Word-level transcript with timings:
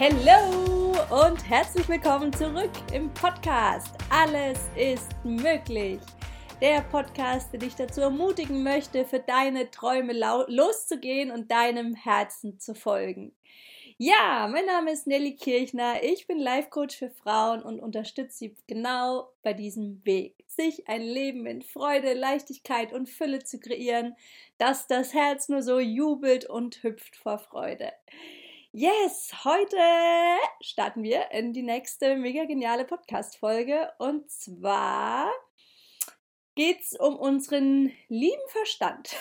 Hallo 0.00 0.94
und 1.28 1.46
herzlich 1.46 1.86
willkommen 1.86 2.32
zurück 2.32 2.70
im 2.94 3.12
Podcast. 3.12 3.98
Alles 4.08 4.58
ist 4.74 5.14
möglich. 5.24 6.00
Der 6.62 6.80
Podcast, 6.80 7.52
der 7.52 7.60
dich 7.60 7.74
dazu 7.74 8.00
ermutigen 8.00 8.62
möchte, 8.62 9.04
für 9.04 9.20
deine 9.20 9.70
Träume 9.70 10.14
loszugehen 10.48 11.30
und 11.30 11.50
deinem 11.50 11.94
Herzen 11.94 12.58
zu 12.58 12.74
folgen. 12.74 13.36
Ja, 13.98 14.48
mein 14.50 14.64
Name 14.64 14.90
ist 14.90 15.06
Nelly 15.06 15.36
Kirchner. 15.36 16.02
Ich 16.02 16.26
bin 16.26 16.38
Life 16.38 16.70
Coach 16.70 16.96
für 16.96 17.10
Frauen 17.10 17.62
und 17.62 17.78
unterstütze 17.78 18.38
sie 18.38 18.56
genau 18.66 19.28
bei 19.42 19.52
diesem 19.52 20.02
Weg, 20.06 20.42
sich 20.46 20.88
ein 20.88 21.02
Leben 21.02 21.44
in 21.44 21.60
Freude, 21.60 22.14
Leichtigkeit 22.14 22.94
und 22.94 23.10
Fülle 23.10 23.40
zu 23.40 23.60
kreieren, 23.60 24.16
dass 24.56 24.86
das 24.86 25.12
Herz 25.12 25.50
nur 25.50 25.62
so 25.62 25.78
jubelt 25.78 26.46
und 26.46 26.82
hüpft 26.82 27.16
vor 27.16 27.36
Freude. 27.36 27.92
Yes, 28.72 29.32
heute 29.44 29.76
starten 30.60 31.02
wir 31.02 31.32
in 31.32 31.52
die 31.52 31.62
nächste 31.62 32.14
mega 32.14 32.44
geniale 32.44 32.84
Podcast-Folge 32.84 33.90
und 33.98 34.30
zwar 34.30 35.28
geht 36.54 36.80
es 36.80 36.92
um 36.92 37.16
unseren 37.16 37.90
lieben 38.06 38.48
Verstand. 38.50 39.16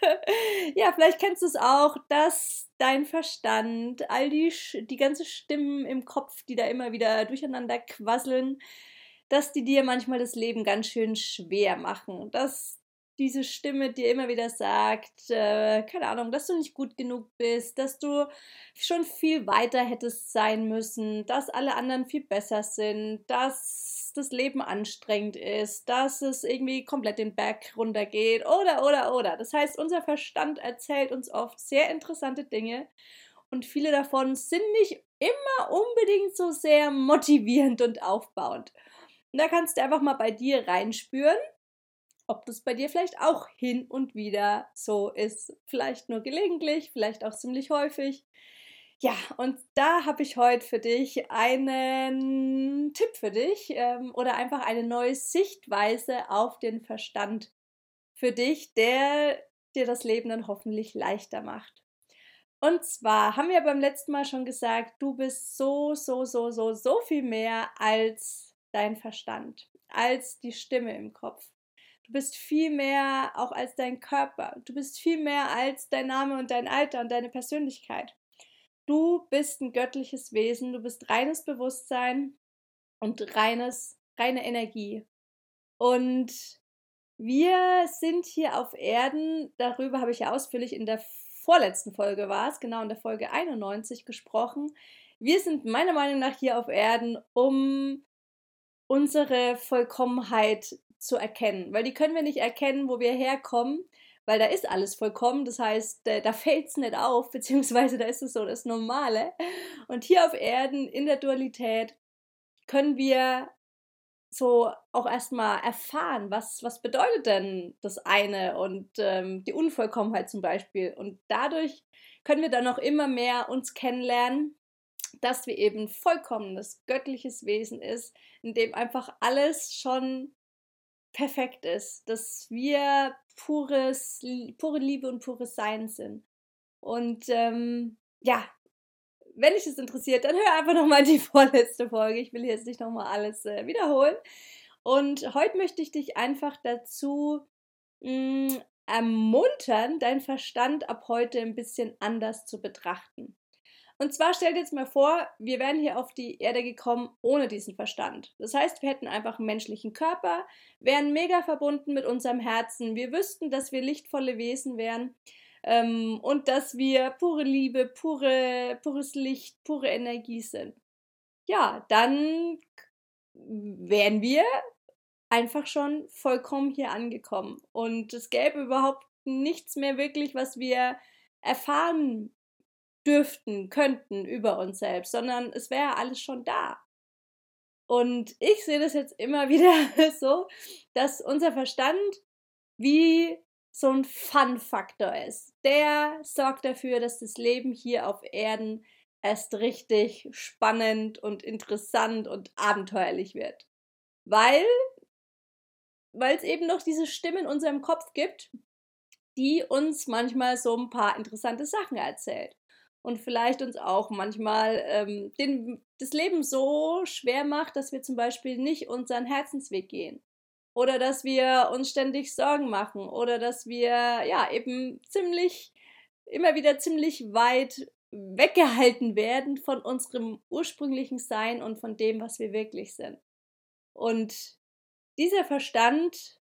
ja, 0.76 0.92
vielleicht 0.94 1.18
kennst 1.18 1.42
du 1.42 1.46
es 1.46 1.56
auch, 1.56 1.98
dass 2.08 2.70
dein 2.78 3.04
Verstand, 3.04 4.08
all 4.10 4.30
die, 4.30 4.50
die 4.72 4.96
ganze 4.96 5.26
Stimmen 5.26 5.84
im 5.84 6.06
Kopf, 6.06 6.42
die 6.44 6.56
da 6.56 6.64
immer 6.64 6.92
wieder 6.92 7.26
durcheinander 7.26 7.78
quasseln, 7.78 8.60
dass 9.28 9.52
die 9.52 9.64
dir 9.64 9.84
manchmal 9.84 10.20
das 10.20 10.34
Leben 10.34 10.64
ganz 10.64 10.86
schön 10.86 11.16
schwer 11.16 11.76
machen. 11.76 12.30
Dass 12.30 12.75
diese 13.18 13.44
Stimme 13.44 13.92
dir 13.92 14.10
immer 14.10 14.28
wieder 14.28 14.50
sagt, 14.50 15.30
äh, 15.30 15.82
keine 15.82 16.08
Ahnung, 16.08 16.30
dass 16.30 16.46
du 16.46 16.56
nicht 16.56 16.74
gut 16.74 16.96
genug 16.96 17.30
bist, 17.38 17.78
dass 17.78 17.98
du 17.98 18.26
schon 18.74 19.04
viel 19.04 19.46
weiter 19.46 19.82
hättest 19.84 20.32
sein 20.32 20.68
müssen, 20.68 21.24
dass 21.26 21.48
alle 21.48 21.74
anderen 21.74 22.06
viel 22.06 22.24
besser 22.24 22.62
sind, 22.62 23.24
dass 23.28 24.12
das 24.14 24.30
Leben 24.30 24.62
anstrengend 24.62 25.36
ist, 25.36 25.88
dass 25.88 26.22
es 26.22 26.44
irgendwie 26.44 26.84
komplett 26.84 27.18
den 27.18 27.34
Berg 27.34 27.76
runtergeht 27.76 28.46
oder, 28.46 28.84
oder, 28.84 29.14
oder. 29.14 29.36
Das 29.36 29.52
heißt, 29.52 29.78
unser 29.78 30.02
Verstand 30.02 30.58
erzählt 30.58 31.12
uns 31.12 31.30
oft 31.30 31.60
sehr 31.60 31.90
interessante 31.90 32.44
Dinge 32.44 32.88
und 33.50 33.64
viele 33.64 33.90
davon 33.90 34.34
sind 34.34 34.62
nicht 34.80 35.02
immer 35.18 35.70
unbedingt 35.70 36.36
so 36.36 36.50
sehr 36.50 36.90
motivierend 36.90 37.80
und 37.82 38.02
aufbauend. 38.02 38.72
Und 39.32 39.40
da 39.40 39.48
kannst 39.48 39.76
du 39.76 39.82
einfach 39.82 40.00
mal 40.00 40.14
bei 40.14 40.30
dir 40.30 40.66
reinspüren 40.66 41.36
ob 42.26 42.46
das 42.46 42.60
bei 42.60 42.74
dir 42.74 42.88
vielleicht 42.88 43.20
auch 43.20 43.48
hin 43.56 43.86
und 43.88 44.14
wieder 44.14 44.68
so 44.74 45.10
ist. 45.10 45.56
Vielleicht 45.64 46.08
nur 46.08 46.20
gelegentlich, 46.20 46.90
vielleicht 46.92 47.24
auch 47.24 47.34
ziemlich 47.34 47.70
häufig. 47.70 48.24
Ja, 48.98 49.14
und 49.36 49.58
da 49.74 50.06
habe 50.06 50.22
ich 50.22 50.36
heute 50.38 50.64
für 50.64 50.78
dich 50.78 51.30
einen 51.30 52.94
Tipp 52.94 53.14
für 53.14 53.30
dich 53.30 53.70
ähm, 53.70 54.12
oder 54.14 54.34
einfach 54.34 54.66
eine 54.66 54.84
neue 54.84 55.14
Sichtweise 55.14 56.30
auf 56.30 56.58
den 56.58 56.80
Verstand 56.80 57.52
für 58.14 58.32
dich, 58.32 58.72
der 58.72 59.38
dir 59.74 59.84
das 59.84 60.02
Leben 60.04 60.30
dann 60.30 60.46
hoffentlich 60.46 60.94
leichter 60.94 61.42
macht. 61.42 61.82
Und 62.60 62.84
zwar 62.84 63.36
haben 63.36 63.50
wir 63.50 63.60
beim 63.60 63.80
letzten 63.80 64.12
Mal 64.12 64.24
schon 64.24 64.46
gesagt, 64.46 64.94
du 65.00 65.14
bist 65.14 65.58
so, 65.58 65.94
so, 65.94 66.24
so, 66.24 66.50
so, 66.50 66.72
so 66.72 67.00
viel 67.02 67.22
mehr 67.22 67.68
als 67.76 68.56
dein 68.72 68.96
Verstand, 68.96 69.68
als 69.88 70.40
die 70.40 70.52
Stimme 70.52 70.96
im 70.96 71.12
Kopf. 71.12 71.46
Du 72.06 72.12
bist 72.12 72.36
viel 72.36 72.70
mehr 72.70 73.32
auch 73.34 73.50
als 73.52 73.74
dein 73.74 73.98
Körper. 73.98 74.56
Du 74.64 74.74
bist 74.74 74.98
viel 74.98 75.22
mehr 75.22 75.50
als 75.50 75.88
dein 75.88 76.06
Name 76.06 76.38
und 76.38 76.50
dein 76.50 76.68
Alter 76.68 77.00
und 77.00 77.10
deine 77.10 77.28
Persönlichkeit. 77.28 78.14
Du 78.86 79.26
bist 79.30 79.60
ein 79.60 79.72
göttliches 79.72 80.32
Wesen, 80.32 80.72
du 80.72 80.78
bist 80.78 81.10
reines 81.10 81.44
Bewusstsein 81.44 82.38
und 83.00 83.34
reines, 83.34 83.98
reine 84.16 84.44
Energie. 84.46 85.04
Und 85.78 86.32
wir 87.18 87.88
sind 87.98 88.24
hier 88.26 88.56
auf 88.58 88.72
Erden, 88.74 89.52
darüber 89.56 90.00
habe 90.00 90.12
ich 90.12 90.20
ja 90.20 90.32
ausführlich 90.32 90.72
in 90.74 90.86
der 90.86 91.02
vorletzten 91.46 91.94
Folge 91.94 92.28
war 92.28 92.48
es, 92.50 92.60
genau 92.60 92.82
in 92.82 92.88
der 92.88 92.98
Folge 92.98 93.30
91 93.30 94.04
gesprochen. 94.04 94.72
Wir 95.18 95.40
sind 95.40 95.64
meiner 95.64 95.92
Meinung 95.92 96.18
nach 96.18 96.38
hier 96.38 96.58
auf 96.58 96.68
Erden, 96.68 97.18
um 97.32 98.04
unsere 98.86 99.56
Vollkommenheit 99.56 100.78
zu 100.98 101.16
erkennen, 101.16 101.72
weil 101.72 101.84
die 101.84 101.94
können 101.94 102.14
wir 102.14 102.22
nicht 102.22 102.38
erkennen, 102.38 102.88
wo 102.88 103.00
wir 103.00 103.12
herkommen, 103.12 103.84
weil 104.24 104.38
da 104.38 104.46
ist 104.46 104.68
alles 104.68 104.96
vollkommen, 104.96 105.44
das 105.44 105.58
heißt, 105.58 106.02
da 106.04 106.32
fällt 106.32 106.66
es 106.66 106.76
nicht 106.76 106.96
auf, 106.96 107.30
beziehungsweise 107.32 107.98
da 107.98 108.06
ist 108.06 108.22
es 108.22 108.32
so 108.32 108.44
das 108.44 108.64
Normale. 108.64 109.32
Und 109.88 110.04
hier 110.04 110.26
auf 110.26 110.34
Erden 110.34 110.88
in 110.88 111.06
der 111.06 111.16
Dualität 111.16 111.96
können 112.66 112.96
wir 112.96 113.48
so 114.30 114.70
auch 114.92 115.06
erstmal 115.06 115.62
erfahren, 115.62 116.30
was, 116.30 116.62
was 116.62 116.82
bedeutet 116.82 117.26
denn 117.26 117.76
das 117.80 117.98
eine 117.98 118.58
und 118.58 118.90
ähm, 118.98 119.44
die 119.44 119.52
Unvollkommenheit 119.52 120.28
zum 120.28 120.42
Beispiel. 120.42 120.92
Und 120.94 121.20
dadurch 121.28 121.84
können 122.24 122.42
wir 122.42 122.50
dann 122.50 122.64
noch 122.64 122.78
immer 122.78 123.08
mehr 123.08 123.48
uns 123.48 123.72
kennenlernen, 123.72 124.58
dass 125.20 125.46
wir 125.46 125.56
eben 125.56 125.88
vollkommenes 125.88 126.82
göttliches 126.86 127.46
Wesen 127.46 127.80
ist, 127.80 128.14
in 128.42 128.52
dem 128.52 128.74
einfach 128.74 129.08
alles 129.20 129.72
schon 129.74 130.34
perfekt 131.16 131.64
ist, 131.64 132.06
dass 132.10 132.46
wir 132.50 133.16
pures, 133.36 134.22
pure 134.58 134.78
Liebe 134.78 135.08
und 135.08 135.24
pures 135.24 135.54
Sein 135.54 135.88
sind. 135.88 136.22
Und 136.80 137.24
ähm, 137.30 137.96
ja, 138.20 138.44
wenn 139.34 139.54
dich 139.54 139.64
das 139.64 139.78
interessiert, 139.78 140.24
dann 140.24 140.36
hör 140.36 140.58
einfach 140.58 140.74
nochmal 140.74 141.04
die 141.04 141.18
vorletzte 141.32 141.88
Folge. 141.88 142.20
Ich 142.20 142.34
will 142.34 142.44
jetzt 142.44 142.66
nicht 142.66 142.80
nochmal 142.80 143.06
alles 143.06 143.46
äh, 143.46 143.66
wiederholen. 143.66 144.14
Und 144.82 145.34
heute 145.34 145.56
möchte 145.56 145.80
ich 145.80 145.90
dich 145.90 146.18
einfach 146.18 146.58
dazu 146.62 147.46
mh, 148.00 148.52
mm, 148.52 148.62
ermuntern, 148.84 149.98
deinen 149.98 150.20
Verstand 150.20 150.90
ab 150.90 151.08
heute 151.08 151.40
ein 151.40 151.54
bisschen 151.54 151.96
anders 151.98 152.44
zu 152.44 152.60
betrachten. 152.60 153.34
Und 153.98 154.12
zwar 154.12 154.34
stell 154.34 154.52
dir 154.52 154.60
jetzt 154.60 154.74
mal 154.74 154.86
vor, 154.86 155.26
wir 155.38 155.58
wären 155.58 155.80
hier 155.80 155.98
auf 155.98 156.12
die 156.12 156.38
Erde 156.38 156.62
gekommen 156.62 157.08
ohne 157.22 157.48
diesen 157.48 157.74
Verstand. 157.74 158.34
Das 158.38 158.52
heißt, 158.52 158.82
wir 158.82 158.90
hätten 158.90 159.08
einfach 159.08 159.38
einen 159.38 159.46
menschlichen 159.46 159.94
Körper, 159.94 160.46
wären 160.80 161.12
mega 161.12 161.42
verbunden 161.42 161.94
mit 161.94 162.04
unserem 162.04 162.40
Herzen. 162.40 162.94
Wir 162.94 163.10
wüssten, 163.12 163.50
dass 163.50 163.72
wir 163.72 163.80
lichtvolle 163.80 164.36
Wesen 164.36 164.76
wären 164.76 165.14
ähm, 165.62 166.20
und 166.22 166.48
dass 166.48 166.76
wir 166.76 167.10
pure 167.10 167.42
Liebe, 167.44 167.86
pure, 167.86 168.78
pures 168.82 169.14
Licht, 169.14 169.56
pure 169.64 169.88
Energie 169.88 170.42
sind. 170.42 170.74
Ja, 171.46 171.86
dann 171.88 172.58
wären 173.32 174.20
wir 174.20 174.44
einfach 175.30 175.66
schon 175.66 176.06
vollkommen 176.10 176.70
hier 176.70 176.90
angekommen. 176.90 177.62
Und 177.72 178.12
es 178.12 178.28
gäbe 178.28 178.60
überhaupt 178.60 179.06
nichts 179.24 179.76
mehr 179.76 179.96
wirklich, 179.96 180.34
was 180.34 180.58
wir 180.58 180.96
erfahren 181.40 182.35
dürften, 183.06 183.70
könnten 183.70 184.24
über 184.24 184.58
uns 184.58 184.80
selbst, 184.80 185.12
sondern 185.12 185.52
es 185.52 185.70
wäre 185.70 185.96
alles 185.96 186.20
schon 186.20 186.44
da. 186.44 186.78
Und 187.86 188.34
ich 188.40 188.64
sehe 188.64 188.80
das 188.80 188.94
jetzt 188.94 189.14
immer 189.18 189.48
wieder 189.48 190.12
so, 190.12 190.48
dass 190.94 191.20
unser 191.20 191.52
Verstand 191.52 192.22
wie 192.78 193.38
so 193.70 193.90
ein 193.90 194.04
Fun-Faktor 194.04 195.14
ist. 195.26 195.54
Der 195.64 196.18
sorgt 196.22 196.64
dafür, 196.64 196.98
dass 196.98 197.18
das 197.18 197.36
Leben 197.36 197.72
hier 197.72 198.08
auf 198.08 198.20
Erden 198.32 198.84
erst 199.22 199.54
richtig 199.54 200.28
spannend 200.30 201.18
und 201.18 201.42
interessant 201.42 202.26
und 202.26 202.50
abenteuerlich 202.56 203.34
wird. 203.34 203.66
Weil 204.24 204.64
weil 206.18 206.34
es 206.34 206.44
eben 206.44 206.66
noch 206.66 206.80
diese 206.80 207.06
Stimme 207.06 207.40
in 207.40 207.46
unserem 207.46 207.82
Kopf 207.82 208.14
gibt, 208.14 208.50
die 209.36 209.62
uns 209.68 210.06
manchmal 210.06 210.56
so 210.56 210.74
ein 210.74 210.88
paar 210.88 211.14
interessante 211.18 211.66
Sachen 211.66 211.98
erzählt 211.98 212.56
und 213.06 213.20
vielleicht 213.20 213.62
uns 213.62 213.76
auch 213.76 214.10
manchmal 214.10 214.82
ähm, 214.84 215.32
den, 215.38 215.80
das 216.00 216.10
Leben 216.10 216.42
so 216.42 217.02
schwer 217.04 217.44
macht, 217.44 217.76
dass 217.76 217.92
wir 217.92 218.02
zum 218.02 218.16
Beispiel 218.16 218.58
nicht 218.58 218.88
unseren 218.88 219.26
Herzensweg 219.26 219.88
gehen. 219.88 220.20
Oder 220.74 220.98
dass 220.98 221.22
wir 221.22 221.70
uns 221.72 221.88
ständig 221.88 222.34
Sorgen 222.34 222.68
machen. 222.68 223.08
Oder 223.08 223.38
dass 223.38 223.64
wir 223.64 223.90
ja 223.90 224.50
eben 224.50 225.00
ziemlich, 225.08 225.72
immer 226.24 226.56
wieder 226.56 226.80
ziemlich 226.80 227.32
weit 227.32 227.86
weggehalten 228.10 229.14
werden 229.14 229.56
von 229.56 229.80
unserem 229.80 230.42
ursprünglichen 230.48 231.20
Sein 231.20 231.62
und 231.62 231.78
von 231.78 231.96
dem, 231.96 232.20
was 232.20 232.40
wir 232.40 232.52
wirklich 232.52 232.96
sind. 232.96 233.20
Und 233.92 234.58
dieser 235.16 235.44
Verstand 235.44 236.40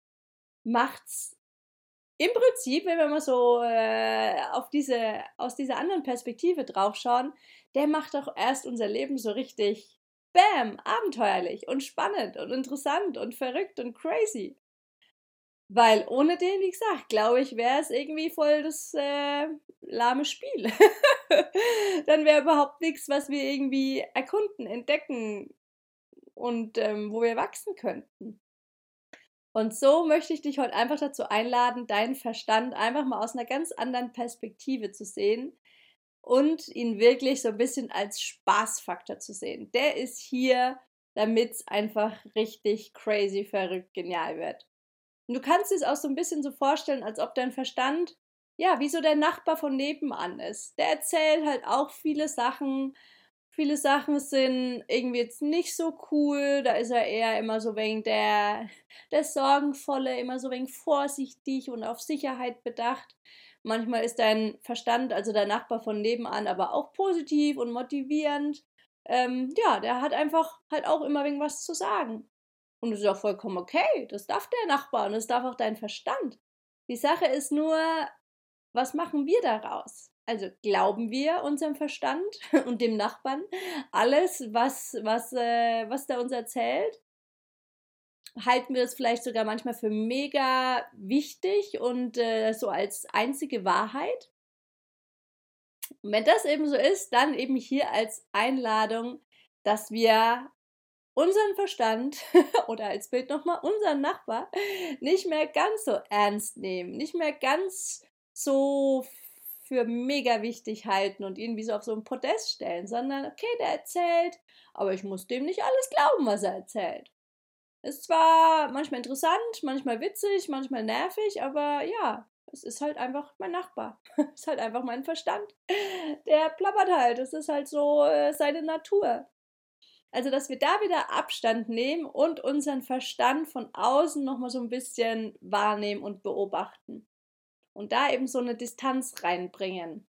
macht's 0.66 1.38
im 2.19 2.31
Prinzip, 2.33 2.86
wenn 2.86 2.98
wir 2.98 3.07
mal 3.07 3.21
so 3.21 3.62
äh, 3.63 4.36
auf 4.51 4.69
diese, 4.69 5.24
aus 5.38 5.56
dieser 5.56 5.77
anderen 5.77 6.04
Perspektive 6.04 6.66
draufschauen, 6.66 7.31
der 7.75 7.88
macht 7.88 8.13
doch 8.13 8.36
erst 8.36 8.66
unser 8.66 8.89
Leben 8.89 9.18
so 9.18 9.31
richtig, 9.31 9.98
bam, 10.33 10.77
abenteuerlich 10.83 11.69
und 11.69 11.81
spannend 11.81 12.36
und 12.36 12.51
interessant 12.51 13.18
und 13.18 13.36
verrückt 13.36 13.80
und 13.80 13.94
crazy. 13.94 14.57
Weil 15.69 16.06
ohne 16.10 16.38
den, 16.38 16.60
wie 16.60 16.71
gesagt, 16.71 17.07
glaube 17.07 17.39
ich, 17.39 17.56
wäre 17.56 17.80
es 17.80 17.89
irgendwie 17.89 18.30
voll 18.30 18.63
das 18.63 18.94
äh, 18.95 19.48
lahme 19.80 20.25
Spiel. 20.25 20.74
Dann 22.06 22.25
wäre 22.25 22.42
überhaupt 22.42 22.81
nichts, 22.81 23.07
was 23.07 23.30
wir 23.30 23.44
irgendwie 23.44 24.04
erkunden, 24.13 24.68
entdecken 24.68 25.56
und 26.33 26.77
ähm, 26.77 27.13
wo 27.13 27.22
wir 27.22 27.38
wachsen 27.38 27.75
könnten. 27.75 28.42
Und 29.51 29.75
so 29.75 30.06
möchte 30.06 30.34
ich 30.34 30.42
dich 30.42 30.60
heute 30.60 30.74
einfach 30.74 31.00
dazu 31.00 31.28
einladen, 31.30 31.88
deinen 31.88 32.16
Verstand 32.16 32.74
einfach 32.74 33.06
mal 33.06 33.24
aus 33.24 33.36
einer 33.36 33.46
ganz 33.46 33.72
anderen 33.72 34.13
Perspektive 34.13 34.92
zu 34.92 35.06
sehen 35.06 35.57
und 36.22 36.68
ihn 36.68 37.00
wirklich 37.00 37.42
so 37.42 37.50
ein 37.50 37.57
bisschen 37.57 37.92
als 37.92 38.22
Spaßfaktor 38.22 39.19
zu 39.19 39.34
sehen. 39.34 39.72
Der 39.72 39.98
ist 39.98 40.19
hier, 40.19 40.80
damit 41.16 41.51
es 41.51 41.68
einfach 41.68 42.13
richtig 42.36 42.94
crazy, 42.94 43.44
verrückt, 43.46 43.94
genial 43.94 44.38
wird. 44.38 44.68
Und 45.28 45.36
du 45.36 45.42
kannst 45.42 45.72
es 45.72 45.84
auch 45.84 45.96
so 45.96 46.07
ein 46.07 46.16
bisschen 46.16 46.44
so 46.44 46.51
vorstellen, 46.51 47.04
als 47.04 47.19
ob 47.19 47.36
dein 47.36 47.51
Verstand, 47.51 48.18
ja, 48.57 48.80
wie 48.80 48.90
so 48.90 49.01
der 49.01 49.16
Nachbar 49.16 49.57
von 49.57 49.75
nebenan 49.75 50.40
ist. 50.40 50.78
Der 50.78 50.88
erzählt 50.90 51.46
halt 51.46 51.66
auch 51.66 51.92
viele 51.92 52.28
Sachen. 52.28 52.96
Viele 53.60 53.76
Sachen 53.76 54.22
sind 54.22 54.86
irgendwie 54.88 55.20
jetzt 55.20 55.42
nicht 55.42 55.76
so 55.76 56.00
cool. 56.12 56.64
Da 56.64 56.76
ist 56.76 56.92
er 56.92 57.06
eher 57.06 57.38
immer 57.38 57.60
so 57.60 57.76
wegen 57.76 58.04
der, 58.04 58.70
der 59.12 59.26
Sorgenvolle, 59.26 60.18
immer 60.18 60.40
so 60.40 60.50
wegen 60.50 60.70
vorsichtig 60.70 61.70
und 61.70 61.84
auf 61.84 62.00
Sicherheit 62.00 62.64
bedacht. 62.64 63.18
Manchmal 63.64 64.06
ist 64.06 64.18
dein 64.18 64.58
Verstand, 64.62 65.12
also 65.12 65.34
der 65.34 65.46
Nachbar 65.46 65.82
von 65.82 66.00
nebenan, 66.00 66.48
aber 66.48 66.74
auch 66.74 66.94
positiv 66.94 67.58
und 67.58 67.74
motivierend. 67.74 68.64
Ähm, 69.04 69.54
ja, 69.58 69.82
der 69.82 70.00
hat 70.00 70.14
einfach 70.14 70.62
halt 70.72 70.88
auch 70.88 71.02
immer 71.02 71.26
wegen 71.26 71.42
was 71.42 71.66
zu 71.66 71.74
sagen. 71.74 72.30
Und 72.80 72.92
das 72.92 73.02
ist 73.02 73.08
auch 73.08 73.20
vollkommen 73.20 73.58
okay. 73.58 74.08
Das 74.10 74.26
darf 74.26 74.50
der 74.50 74.74
Nachbar 74.74 75.08
und 75.08 75.12
das 75.12 75.28
darf 75.28 75.44
auch 75.44 75.56
dein 75.56 75.76
Verstand. 75.76 76.40
Die 76.88 76.96
Sache 76.96 77.26
ist 77.26 77.52
nur, 77.52 77.78
was 78.74 78.94
machen 78.94 79.25
wir 79.25 79.42
daraus? 79.42 80.12
Also 80.25 80.48
glauben 80.62 81.10
wir 81.10 81.44
unserem 81.44 81.75
Verstand 81.75 82.24
und 82.66 82.81
dem 82.81 82.98
Nachbarn 82.98 83.44
alles, 83.92 84.44
was, 84.51 84.95
was, 85.01 85.33
äh, 85.33 85.89
was 85.89 86.06
der 86.06 86.21
uns 86.21 86.31
erzählt? 86.31 87.01
Halten 88.45 88.75
wir 88.75 88.83
es 88.83 88.94
vielleicht 88.94 89.24
sogar 89.24 89.44
manchmal 89.44 89.74
für 89.74 89.89
mega 89.89 90.86
wichtig 90.94 91.80
und 91.80 92.18
äh, 92.18 92.54
so 92.54 92.69
als 92.69 93.07
einzige 93.12 93.66
Wahrheit? 93.66 94.30
Und 96.04 96.12
wenn 96.12 96.25
das 96.25 96.45
eben 96.45 96.68
so 96.68 96.75
ist, 96.75 97.12
dann 97.12 97.33
eben 97.33 97.56
hier 97.56 97.89
als 97.92 98.27
Einladung, 98.31 99.22
dass 99.63 99.89
wir 99.89 100.50
unseren 101.15 101.56
Verstand 101.56 102.18
oder 102.68 102.86
als 102.86 103.10
Bild 103.10 103.30
nochmal 103.30 103.60
unseren 103.62 104.01
Nachbar 104.01 104.50
nicht 105.00 105.27
mehr 105.27 105.48
ganz 105.48 105.86
so 105.86 105.98
ernst 106.10 106.57
nehmen, 106.57 106.92
nicht 106.92 107.15
mehr 107.15 107.33
ganz 107.33 108.06
so 108.44 109.06
für 109.63 109.86
mega 109.86 110.41
wichtig 110.41 110.86
halten 110.86 111.24
und 111.24 111.38
ihn 111.38 111.56
wie 111.57 111.63
so 111.63 111.74
auf 111.74 111.83
so 111.83 111.94
ein 111.94 112.03
Podest 112.03 112.51
stellen, 112.51 112.88
sondern 112.88 113.25
okay, 113.25 113.47
der 113.59 113.68
erzählt, 113.68 114.39
aber 114.74 114.94
ich 114.94 115.03
muss 115.03 115.27
dem 115.27 115.45
nicht 115.45 115.62
alles 115.63 115.89
glauben, 115.89 116.25
was 116.25 116.44
er 116.44 116.56
erzählt. 116.56 117.12
Ist 117.81 118.03
zwar 118.03 118.71
manchmal 118.71 119.00
interessant, 119.00 119.63
manchmal 119.63 120.01
witzig, 120.01 120.50
manchmal 120.50 120.83
nervig, 120.83 121.41
aber 121.41 121.83
ja, 121.83 122.27
es 122.51 122.63
ist 122.63 122.81
halt 122.81 122.97
einfach 122.97 123.33
mein 123.38 123.51
Nachbar. 123.51 124.01
Es 124.18 124.25
ist 124.41 124.47
halt 124.47 124.59
einfach 124.59 124.83
mein 124.83 125.03
Verstand. 125.03 125.56
Der 126.25 126.50
plappert 126.50 126.89
halt. 126.91 127.19
Es 127.19 127.33
ist 127.33 127.50
halt 127.50 127.68
so 127.68 128.03
äh, 128.06 128.33
seine 128.33 128.63
Natur. 128.63 129.27
Also, 130.12 130.31
dass 130.31 130.50
wir 130.50 130.57
da 130.57 130.81
wieder 130.81 131.12
Abstand 131.12 131.69
nehmen 131.69 132.06
und 132.06 132.39
unseren 132.39 132.81
Verstand 132.81 133.47
von 133.47 133.69
außen 133.74 134.24
nochmal 134.24 134.50
so 134.50 134.59
ein 134.59 134.69
bisschen 134.69 135.38
wahrnehmen 135.39 136.01
und 136.01 136.24
beobachten. 136.24 137.07
Und 137.80 137.94
da 137.94 138.12
eben 138.12 138.28
so 138.28 138.40
eine 138.40 138.58
Distanz 138.58 139.24
reinbringen. 139.24 140.06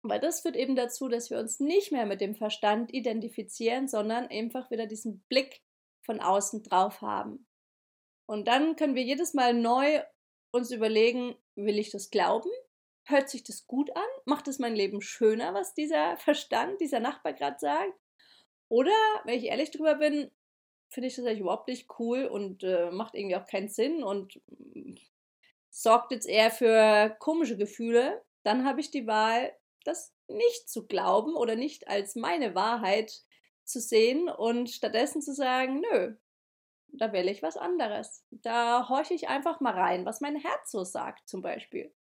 Weil 0.00 0.18
das 0.18 0.40
führt 0.40 0.56
eben 0.56 0.76
dazu, 0.76 1.08
dass 1.08 1.28
wir 1.28 1.38
uns 1.40 1.60
nicht 1.60 1.92
mehr 1.92 2.06
mit 2.06 2.22
dem 2.22 2.34
Verstand 2.34 2.90
identifizieren, 2.94 3.86
sondern 3.86 4.28
einfach 4.28 4.70
wieder 4.70 4.86
diesen 4.86 5.20
Blick 5.28 5.60
von 6.00 6.20
außen 6.20 6.62
drauf 6.62 7.02
haben. 7.02 7.46
Und 8.24 8.48
dann 8.48 8.76
können 8.76 8.94
wir 8.94 9.02
jedes 9.02 9.34
Mal 9.34 9.52
neu 9.52 10.02
uns 10.52 10.70
überlegen, 10.70 11.36
will 11.54 11.78
ich 11.78 11.90
das 11.90 12.08
glauben? 12.08 12.48
Hört 13.04 13.28
sich 13.28 13.42
das 13.42 13.66
gut 13.66 13.94
an? 13.94 14.08
Macht 14.24 14.48
es 14.48 14.58
mein 14.58 14.74
Leben 14.74 15.02
schöner, 15.02 15.52
was 15.52 15.74
dieser 15.74 16.16
Verstand, 16.16 16.80
dieser 16.80 17.00
Nachbar 17.00 17.34
gerade 17.34 17.58
sagt? 17.58 17.92
Oder, 18.70 18.96
wenn 19.26 19.38
ich 19.38 19.44
ehrlich 19.44 19.70
drüber 19.70 19.96
bin, 19.96 20.30
finde 20.88 21.08
ich 21.08 21.16
das 21.16 21.26
eigentlich 21.26 21.40
überhaupt 21.40 21.68
nicht 21.68 21.90
cool 21.98 22.24
und 22.24 22.64
äh, 22.64 22.90
macht 22.90 23.14
irgendwie 23.14 23.36
auch 23.36 23.46
keinen 23.46 23.68
Sinn 23.68 24.02
und 24.02 24.36
äh, 24.76 24.94
sorgt 25.72 26.12
jetzt 26.12 26.28
eher 26.28 26.50
für 26.50 27.16
komische 27.18 27.56
Gefühle, 27.56 28.22
dann 28.44 28.64
habe 28.64 28.80
ich 28.80 28.90
die 28.90 29.06
Wahl, 29.06 29.52
das 29.84 30.14
nicht 30.28 30.68
zu 30.68 30.86
glauben 30.86 31.34
oder 31.34 31.56
nicht 31.56 31.88
als 31.88 32.14
meine 32.14 32.54
Wahrheit 32.54 33.22
zu 33.64 33.80
sehen 33.80 34.28
und 34.28 34.70
stattdessen 34.70 35.22
zu 35.22 35.32
sagen, 35.32 35.80
nö, 35.80 36.14
da 36.88 37.12
wähle 37.12 37.30
ich 37.30 37.42
was 37.42 37.56
anderes. 37.56 38.24
Da 38.30 38.88
horche 38.88 39.14
ich 39.14 39.28
einfach 39.28 39.60
mal 39.60 39.72
rein, 39.72 40.04
was 40.04 40.20
mein 40.20 40.36
Herz 40.36 40.70
so 40.70 40.84
sagt, 40.84 41.26
zum 41.26 41.40
Beispiel. 41.40 41.92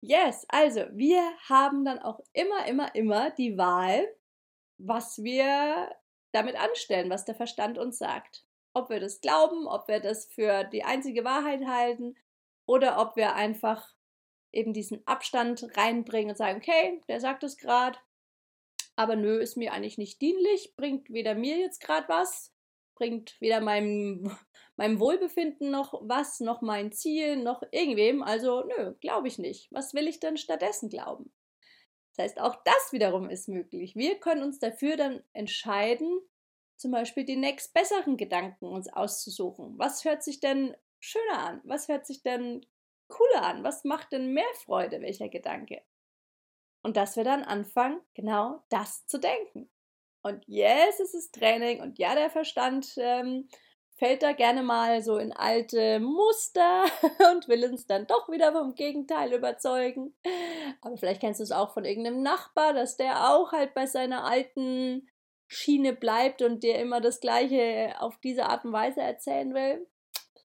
Yes, 0.00 0.44
also 0.48 0.84
wir 0.92 1.22
haben 1.48 1.84
dann 1.84 1.98
auch 1.98 2.20
immer, 2.34 2.66
immer, 2.66 2.94
immer 2.94 3.30
die 3.30 3.56
Wahl, 3.56 4.06
was 4.76 5.22
wir 5.22 5.90
damit 6.32 6.56
anstellen, 6.56 7.08
was 7.08 7.24
der 7.24 7.34
Verstand 7.34 7.78
uns 7.78 7.98
sagt. 7.98 8.44
Ob 8.74 8.90
wir 8.90 9.00
das 9.00 9.22
glauben, 9.22 9.66
ob 9.66 9.88
wir 9.88 10.00
das 10.00 10.26
für 10.26 10.64
die 10.64 10.84
einzige 10.84 11.24
Wahrheit 11.24 11.64
halten 11.66 12.14
oder 12.68 13.00
ob 13.00 13.16
wir 13.16 13.34
einfach 13.34 13.94
eben 14.52 14.72
diesen 14.72 15.04
Abstand 15.06 15.76
reinbringen 15.76 16.30
und 16.30 16.36
sagen, 16.36 16.58
okay, 16.58 17.00
der 17.08 17.18
sagt 17.18 17.42
es 17.42 17.56
gerade, 17.56 17.98
aber 18.94 19.16
nö, 19.16 19.38
ist 19.38 19.56
mir 19.56 19.72
eigentlich 19.72 19.96
nicht 19.96 20.20
dienlich, 20.20 20.74
bringt 20.76 21.08
weder 21.10 21.34
mir 21.34 21.56
jetzt 21.56 21.80
gerade 21.80 22.08
was, 22.08 22.54
bringt 22.94 23.40
weder 23.40 23.60
meinem, 23.60 24.30
meinem 24.76 25.00
Wohlbefinden 25.00 25.70
noch 25.70 25.94
was, 26.02 26.40
noch 26.40 26.60
mein 26.60 26.92
Ziel, 26.92 27.36
noch 27.36 27.62
irgendwem, 27.70 28.22
also 28.22 28.64
nö, 28.64 28.94
glaube 29.00 29.28
ich 29.28 29.38
nicht. 29.38 29.72
Was 29.72 29.94
will 29.94 30.06
ich 30.06 30.20
denn 30.20 30.36
stattdessen 30.36 30.90
glauben? 30.90 31.32
Das 32.14 32.24
heißt, 32.24 32.40
auch 32.40 32.56
das 32.64 32.92
wiederum 32.92 33.30
ist 33.30 33.48
möglich. 33.48 33.96
Wir 33.96 34.18
können 34.18 34.42
uns 34.42 34.58
dafür 34.58 34.96
dann 34.96 35.22
entscheiden, 35.32 36.20
zum 36.76 36.90
Beispiel 36.90 37.24
die 37.24 37.36
nächst 37.36 37.72
besseren 37.72 38.16
Gedanken 38.18 38.66
uns 38.66 38.92
auszusuchen. 38.92 39.78
Was 39.78 40.04
hört 40.04 40.22
sich 40.22 40.40
denn 40.40 40.76
schöner 41.00 41.38
an? 41.38 41.60
Was 41.64 41.88
hört 41.88 42.06
sich 42.06 42.22
denn 42.22 42.66
cooler 43.08 43.42
an? 43.42 43.64
Was 43.64 43.84
macht 43.84 44.12
denn 44.12 44.32
mehr 44.32 44.52
Freude, 44.64 45.00
welcher 45.00 45.28
Gedanke? 45.28 45.82
Und 46.82 46.96
dass 46.96 47.16
wir 47.16 47.24
dann 47.24 47.42
anfangen, 47.42 48.00
genau 48.14 48.62
das 48.68 49.06
zu 49.06 49.18
denken. 49.18 49.68
Und 50.22 50.44
yes, 50.46 51.00
es 51.00 51.14
ist 51.14 51.34
Training 51.34 51.80
und 51.80 51.98
ja, 51.98 52.14
der 52.14 52.30
Verstand 52.30 52.94
ähm, 52.96 53.48
fällt 53.98 54.22
da 54.22 54.32
gerne 54.32 54.62
mal 54.62 55.02
so 55.02 55.18
in 55.18 55.32
alte 55.32 56.00
Muster 56.00 56.84
und 57.32 57.48
will 57.48 57.64
uns 57.64 57.86
dann 57.86 58.06
doch 58.06 58.28
wieder 58.28 58.52
vom 58.52 58.74
Gegenteil 58.74 59.32
überzeugen. 59.32 60.14
Aber 60.80 60.96
vielleicht 60.96 61.20
kennst 61.20 61.40
du 61.40 61.44
es 61.44 61.52
auch 61.52 61.74
von 61.74 61.84
irgendeinem 61.84 62.22
Nachbar, 62.22 62.74
dass 62.74 62.96
der 62.96 63.30
auch 63.30 63.52
halt 63.52 63.74
bei 63.74 63.86
seiner 63.86 64.24
alten 64.24 65.08
Schiene 65.48 65.94
bleibt 65.94 66.42
und 66.42 66.62
dir 66.62 66.78
immer 66.78 67.00
das 67.00 67.20
Gleiche 67.20 67.94
auf 68.00 68.18
diese 68.18 68.46
Art 68.46 68.64
und 68.64 68.72
Weise 68.72 69.00
erzählen 69.00 69.52
will. 69.54 69.86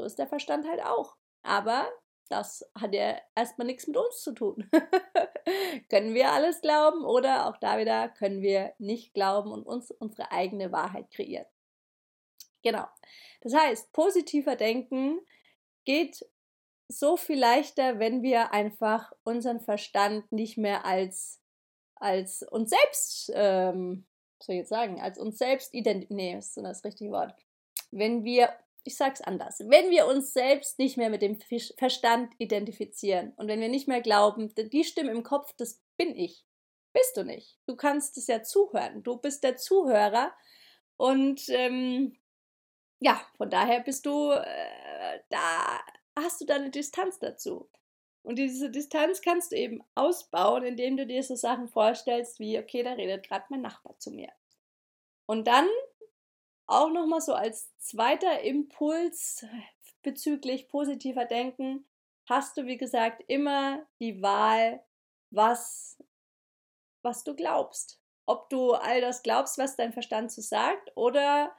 Ist 0.04 0.18
der 0.18 0.26
Verstand 0.26 0.66
halt 0.68 0.84
auch. 0.84 1.16
Aber 1.42 1.88
das 2.28 2.68
hat 2.74 2.94
ja 2.94 3.18
erstmal 3.34 3.66
nichts 3.66 3.86
mit 3.86 3.96
uns 3.96 4.22
zu 4.22 4.32
tun. 4.32 4.70
können 5.90 6.14
wir 6.14 6.32
alles 6.32 6.60
glauben 6.60 7.04
oder 7.04 7.46
auch 7.46 7.56
da 7.58 7.78
wieder 7.78 8.08
können 8.08 8.40
wir 8.42 8.72
nicht 8.78 9.12
glauben 9.14 9.52
und 9.52 9.66
uns 9.66 9.90
unsere 9.90 10.32
eigene 10.32 10.72
Wahrheit 10.72 11.10
kreieren. 11.10 11.46
Genau. 12.62 12.86
Das 13.42 13.54
heißt, 13.54 13.92
positiver 13.92 14.56
Denken 14.56 15.20
geht 15.84 16.24
so 16.88 17.16
viel 17.16 17.38
leichter, 17.38 17.98
wenn 17.98 18.22
wir 18.22 18.52
einfach 18.52 19.12
unseren 19.24 19.60
Verstand 19.60 20.30
nicht 20.30 20.56
mehr 20.56 20.84
als, 20.84 21.40
als 21.96 22.42
uns 22.42 22.70
selbst, 22.70 23.32
ähm, 23.34 24.06
soll 24.40 24.54
ich 24.54 24.60
jetzt 24.60 24.68
sagen, 24.68 25.00
als 25.00 25.18
uns 25.18 25.38
selbst 25.38 25.74
identifizieren. 25.74 26.16
Nee, 26.16 26.38
ist 26.38 26.56
das 26.56 26.84
richtige 26.84 27.10
Wort. 27.10 27.34
Wenn 27.90 28.24
wir, 28.24 28.52
ich 28.84 28.96
sag's 28.96 29.20
anders, 29.20 29.60
wenn 29.60 29.90
wir 29.90 30.06
uns 30.06 30.32
selbst 30.32 30.78
nicht 30.78 30.96
mehr 30.96 31.10
mit 31.10 31.22
dem 31.22 31.38
Verstand 31.78 32.32
identifizieren 32.38 33.32
und 33.36 33.48
wenn 33.48 33.60
wir 33.60 33.68
nicht 33.68 33.88
mehr 33.88 34.00
glauben, 34.00 34.52
die 34.54 34.84
Stimme 34.84 35.12
im 35.12 35.22
Kopf, 35.22 35.52
das 35.56 35.80
bin 35.96 36.16
ich. 36.16 36.44
Bist 36.92 37.16
du 37.16 37.24
nicht. 37.24 37.58
Du 37.66 37.76
kannst 37.76 38.18
es 38.18 38.26
ja 38.26 38.42
zuhören. 38.42 39.02
Du 39.02 39.16
bist 39.16 39.44
der 39.44 39.56
Zuhörer 39.56 40.32
und 40.96 41.48
ähm, 41.48 42.16
ja, 43.00 43.20
von 43.36 43.50
daher 43.50 43.80
bist 43.80 44.04
du, 44.06 44.30
äh, 44.32 45.20
da 45.30 45.80
hast 46.16 46.40
du 46.40 46.44
dann 46.44 46.62
eine 46.62 46.70
Distanz 46.70 47.18
dazu. 47.18 47.70
Und 48.22 48.36
diese 48.36 48.70
Distanz 48.70 49.20
kannst 49.20 49.52
du 49.52 49.56
eben 49.56 49.82
ausbauen, 49.94 50.62
indem 50.64 50.96
du 50.96 51.06
dir 51.06 51.22
so 51.22 51.34
Sachen 51.34 51.66
vorstellst 51.68 52.38
wie, 52.38 52.58
okay, 52.58 52.82
da 52.82 52.92
redet 52.92 53.26
gerade 53.26 53.46
mein 53.48 53.62
Nachbar 53.62 53.98
zu 53.98 54.12
mir. 54.12 54.30
Und 55.26 55.48
dann 55.48 55.66
auch 56.66 56.90
nochmal 56.90 57.20
so 57.20 57.34
als 57.34 57.76
zweiter 57.78 58.40
Impuls, 58.42 59.44
bezüglich 60.02 60.68
positiver 60.68 61.24
Denken 61.24 61.86
hast 62.28 62.56
du, 62.56 62.66
wie 62.66 62.76
gesagt, 62.76 63.22
immer 63.28 63.86
die 64.00 64.22
Wahl, 64.22 64.84
was, 65.30 66.02
was 67.02 67.24
du 67.24 67.34
glaubst. 67.34 68.00
Ob 68.26 68.48
du 68.50 68.72
all 68.72 69.00
das 69.00 69.22
glaubst, 69.22 69.58
was 69.58 69.76
dein 69.76 69.92
Verstand 69.92 70.30
so 70.30 70.40
sagt, 70.42 70.92
oder 70.94 71.54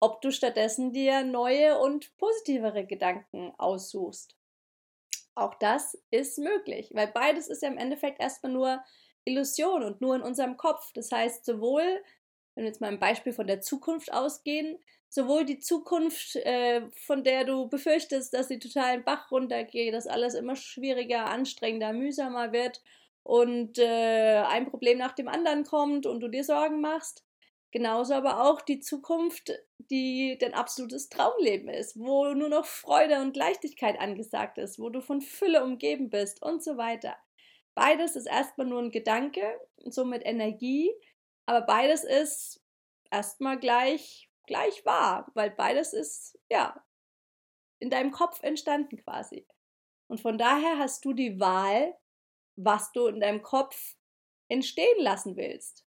ob 0.00 0.20
du 0.20 0.30
stattdessen 0.30 0.92
dir 0.92 1.22
neue 1.24 1.78
und 1.78 2.16
positivere 2.16 2.86
Gedanken 2.86 3.52
aussuchst. 3.58 4.36
Auch 5.34 5.54
das 5.54 5.96
ist 6.10 6.38
möglich, 6.38 6.90
weil 6.92 7.08
beides 7.08 7.48
ist 7.48 7.62
ja 7.62 7.68
im 7.68 7.78
Endeffekt 7.78 8.20
erstmal 8.20 8.52
nur 8.52 8.84
Illusion 9.24 9.82
und 9.82 10.00
nur 10.00 10.16
in 10.16 10.22
unserem 10.22 10.56
Kopf. 10.56 10.92
Das 10.92 11.10
heißt, 11.10 11.44
sowohl, 11.44 12.02
wenn 12.54 12.64
wir 12.64 12.68
jetzt 12.68 12.80
mal 12.80 12.88
ein 12.88 13.00
Beispiel 13.00 13.32
von 13.32 13.46
der 13.46 13.60
Zukunft 13.60 14.12
ausgehen, 14.12 14.78
sowohl 15.08 15.44
die 15.44 15.58
Zukunft, 15.58 16.36
äh, 16.36 16.82
von 16.92 17.22
der 17.24 17.44
du 17.44 17.68
befürchtest, 17.68 18.32
dass 18.32 18.48
sie 18.48 18.58
total 18.58 18.96
in 18.96 19.04
Bach 19.04 19.30
runtergeht, 19.30 19.92
dass 19.92 20.06
alles 20.06 20.34
immer 20.34 20.56
schwieriger, 20.56 21.26
anstrengender, 21.26 21.92
mühsamer 21.92 22.52
wird 22.52 22.80
und 23.22 23.78
äh, 23.78 24.42
ein 24.46 24.70
Problem 24.70 24.98
nach 24.98 25.12
dem 25.12 25.28
anderen 25.28 25.64
kommt 25.64 26.06
und 26.06 26.20
du 26.20 26.28
dir 26.28 26.44
Sorgen 26.44 26.80
machst. 26.80 27.24
Genauso 27.72 28.14
aber 28.14 28.42
auch 28.42 28.60
die 28.60 28.80
Zukunft, 28.80 29.52
die 29.78 30.36
dein 30.38 30.52
absolutes 30.52 31.08
Traumleben 31.08 31.68
ist, 31.68 31.98
wo 31.98 32.32
nur 32.34 32.50
noch 32.50 32.66
Freude 32.66 33.20
und 33.22 33.36
Leichtigkeit 33.36 33.98
angesagt 33.98 34.58
ist, 34.58 34.78
wo 34.78 34.90
du 34.90 35.00
von 35.00 35.22
Fülle 35.22 35.64
umgeben 35.64 36.10
bist 36.10 36.42
und 36.42 36.62
so 36.62 36.76
weiter. 36.76 37.16
Beides 37.74 38.16
ist 38.16 38.26
erstmal 38.26 38.66
nur 38.66 38.80
ein 38.80 38.90
Gedanke, 38.90 39.58
somit 39.86 40.22
Energie, 40.26 40.90
aber 41.46 41.62
beides 41.62 42.04
ist 42.04 42.62
erstmal 43.10 43.58
gleich 43.58 44.32
gleich 44.46 44.84
wahr, 44.84 45.30
weil 45.34 45.50
beides 45.50 45.92
ist, 45.92 46.38
ja, 46.50 46.84
in 47.78 47.90
deinem 47.90 48.10
Kopf 48.10 48.42
entstanden 48.42 48.96
quasi. 48.98 49.46
Und 50.08 50.20
von 50.20 50.38
daher 50.38 50.78
hast 50.78 51.04
du 51.04 51.12
die 51.12 51.40
Wahl, 51.40 51.96
was 52.56 52.92
du 52.92 53.06
in 53.06 53.20
deinem 53.20 53.42
Kopf 53.42 53.96
entstehen 54.48 55.00
lassen 55.00 55.36
willst. 55.36 55.86